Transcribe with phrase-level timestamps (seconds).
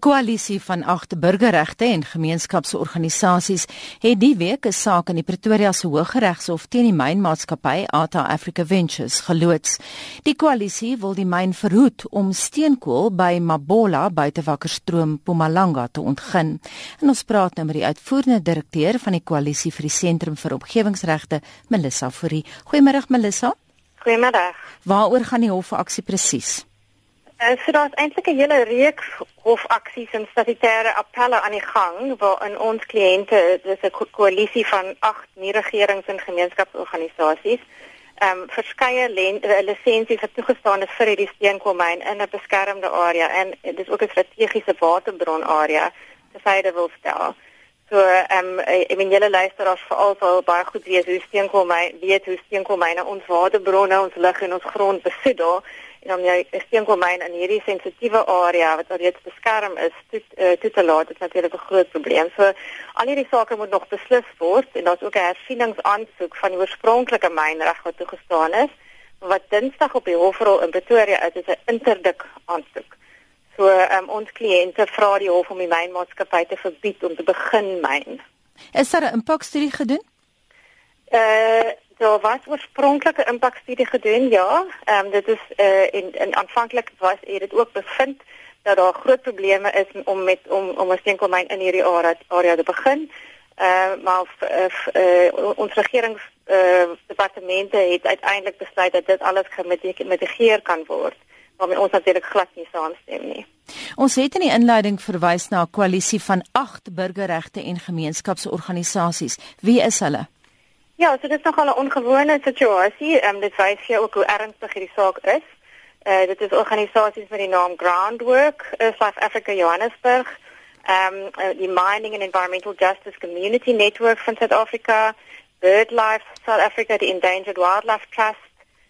[0.00, 3.66] Koalisie van agt burgerregte en gemeenskapsorganisasies
[4.00, 8.64] het die week 'n saak in die Pretoria se Hooggeregshof teen die mynmaatskappy Ata Africa
[8.64, 9.76] Ventures geloods.
[10.22, 16.60] Die koalisie wil die myn verhoed om steenkool by Mabola buite Wakkerstroom, Mpumalanga te ontgin.
[17.00, 20.54] En ons praat nou met die uitvoerende direkteur van die koalisie vir die Sentrum vir
[20.54, 22.44] Omgewingsregte, Melissa Fourie.
[22.64, 23.54] Goeiemôre Melissa.
[23.98, 24.54] Goeiemôre.
[24.82, 26.69] Waaroor gaan die hofaksie presies?
[27.42, 29.08] Uh, so daar's eintlik 'n hele reeks
[29.42, 34.96] hofaksies en statutêre appelle aan die gang waarin ons kliënte, dis 'n ko koalisie van
[34.98, 37.60] 8 nie-regerings en gemeenskapsorganisasies,
[38.14, 39.06] ehm um, verskeie
[39.40, 44.02] eh, lisensies wat toegestaan is vir hierdie steenkoolmyn in 'n beskermde area en dis ook
[44.02, 45.92] 'n strategiese waterbron area
[46.32, 47.34] te syde wil stel.
[47.90, 52.24] So ehm um, ek meen julle luisteraars veral sal baie goed weet hoe steenkoolmyn weet
[52.24, 55.64] hoe steenkoolmyne ons waterbronne, ons lug en ons grond besoedel
[56.02, 60.52] en om jy 'n steenkoolmyn in hierdie sensitiewe area wat alreeds beskerm is toe uh,
[60.60, 62.28] toe te laat is natuurlik 'n groot probleem.
[62.36, 62.52] So
[62.92, 67.30] al hierdie sake moet nog beslis word en daar's ook 'n hersieningsaansoek van die oorspronklike
[67.30, 68.72] mynreg wat toegestaan is
[69.18, 72.96] wat Dinsdag op die hofrol in Pretoria is, is 'n interdik aansoek.
[73.56, 77.80] So um, ons kliënte vra die hof om die mynmaatskappy te verbied om te begin
[77.80, 78.20] myn.
[78.72, 80.04] Is daar 'n impakstudie gedoen?
[81.10, 84.64] Uh Daar was oorspronklik 'n impakstudie gedoen, ja.
[84.84, 88.22] Ehm um, dit is eh uh, en, en aanvanklik was dit ook bevind
[88.62, 92.54] dat daar groot probleme is om met om om 'n steenkoolmyn in hierdie area area
[92.56, 93.10] te begin.
[93.54, 99.20] Ehm uh, maar uh, uh, ons regerings eh uh, departemente het uiteindelik besluit dat dit
[99.20, 99.46] alles
[99.96, 101.16] gemitigeer kan word.
[101.56, 103.46] Maar ons natuurlik glad nie saamstem nie.
[103.96, 109.38] Ons het in die inleiding verwys na 'n koalisie van 8 burgerregte en gemeenskapsorganisasies.
[109.60, 110.28] Wie is hulle?
[111.00, 113.20] Ja, so dit is nogal 'n ongewone situasie.
[113.20, 115.46] Ehm um, dit wys vir ook hoe ernstig hierdie saak is.
[116.02, 120.38] Eh uh, dit is organisasies met die naam Groundwork, uh, South Africa Johannesburg,
[120.84, 125.14] ehm um, uh, die Mining and Environmental Justice Community Network van Suid-Afrika,
[125.58, 128.44] BirdLife South Africa, die Endangered Wildlife Trust,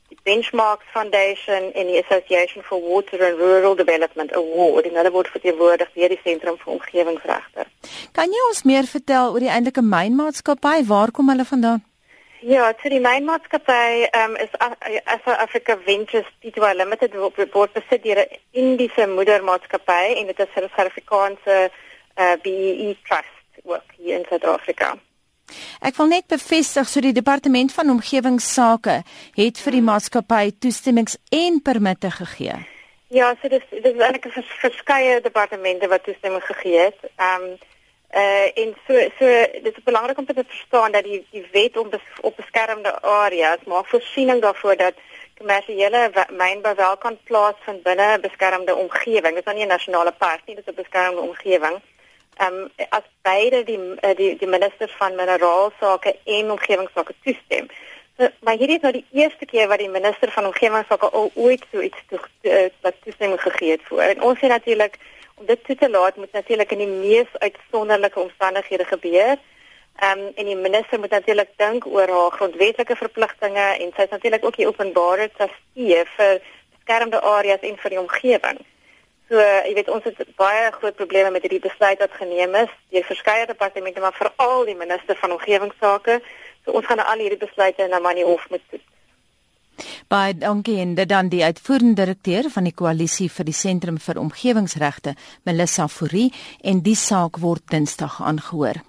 [0.09, 4.85] die Benchmarks Foundation en die Association for Water and Rural Development Award.
[4.85, 7.67] En hulle word verteenwoordig deur die Sentrum vir Omgewingsregte.
[8.13, 10.85] Kan jy ons meer vertel oor die eintlike mynmaatskappy?
[10.87, 11.85] Waar kom hulle vandaan?
[12.41, 14.53] Ja, so die mynmaatskappy um, is
[15.05, 17.13] as Africa Ventures Pty Limited
[17.53, 21.71] word besit deur 'n Indiese moedermaatskappy en dit is 'n Suid-Afrikaanse
[22.17, 24.97] uh, BEE trust ook hier in Suid-Afrika.
[25.81, 29.03] Ek wil net bevestig so die departement van omgewingsake
[29.37, 32.57] het vir die maatskappy toestemmings en permitte gegee.
[33.09, 37.01] Ja, so dis dis eintlik verskeie departemente wat toestemming gegee het.
[37.17, 37.59] Ehm um,
[38.15, 39.27] Uh en so so
[39.63, 43.59] dit is belangrik om te verstaan dat die die wet om bes, op beskermde areas
[43.67, 44.95] maak voorsiening daarvoor dat
[45.39, 49.35] kommersiële mynbou wel kan plaasvind binne 'n beskermde omgewing.
[49.35, 51.77] Dit is nou nie 'n nasionale park nie, dit is 'n beskermde omgewing.
[52.37, 57.67] Ehm um, as beide die eh, die die minister van mineraalsake en omgewingsake toestem.
[58.17, 61.65] So, maar hierdie is nou die eerste keer wat die minister van omgewingsake al ooit
[61.73, 64.03] so iets toe, uh, toestemming gegee het voor.
[64.03, 64.99] En ons sê natuurlik
[65.41, 69.37] om dit toe te laat moet natuurlik in die mees uitsonderlike omstandighede gebeur.
[69.97, 74.13] Ehm um, en die minister moet natuurlik dink oor haar grondwetlike verpligtinge en sy is
[74.17, 76.43] natuurlik ook die openbare trustee vir
[76.77, 78.61] beskermde areas en vir die omgewing.
[79.31, 83.05] So, jy weet ons het baie groot probleme met hierdie besluit wat geneem is deur
[83.13, 86.21] verskeie departemente maar veral die minister van omgewingsake.
[86.65, 88.90] So ons gaan nou al hierdie besluite na Manie Hof moet toets.
[90.11, 94.19] Baie dankie en dit dan die uitvoerende direkteur van die koalisie vir die sentrum vir
[94.19, 95.15] omgewingsregte,
[95.47, 96.33] Melissa Fourie,
[96.67, 98.83] en die saak word Dinsdag aangehoor.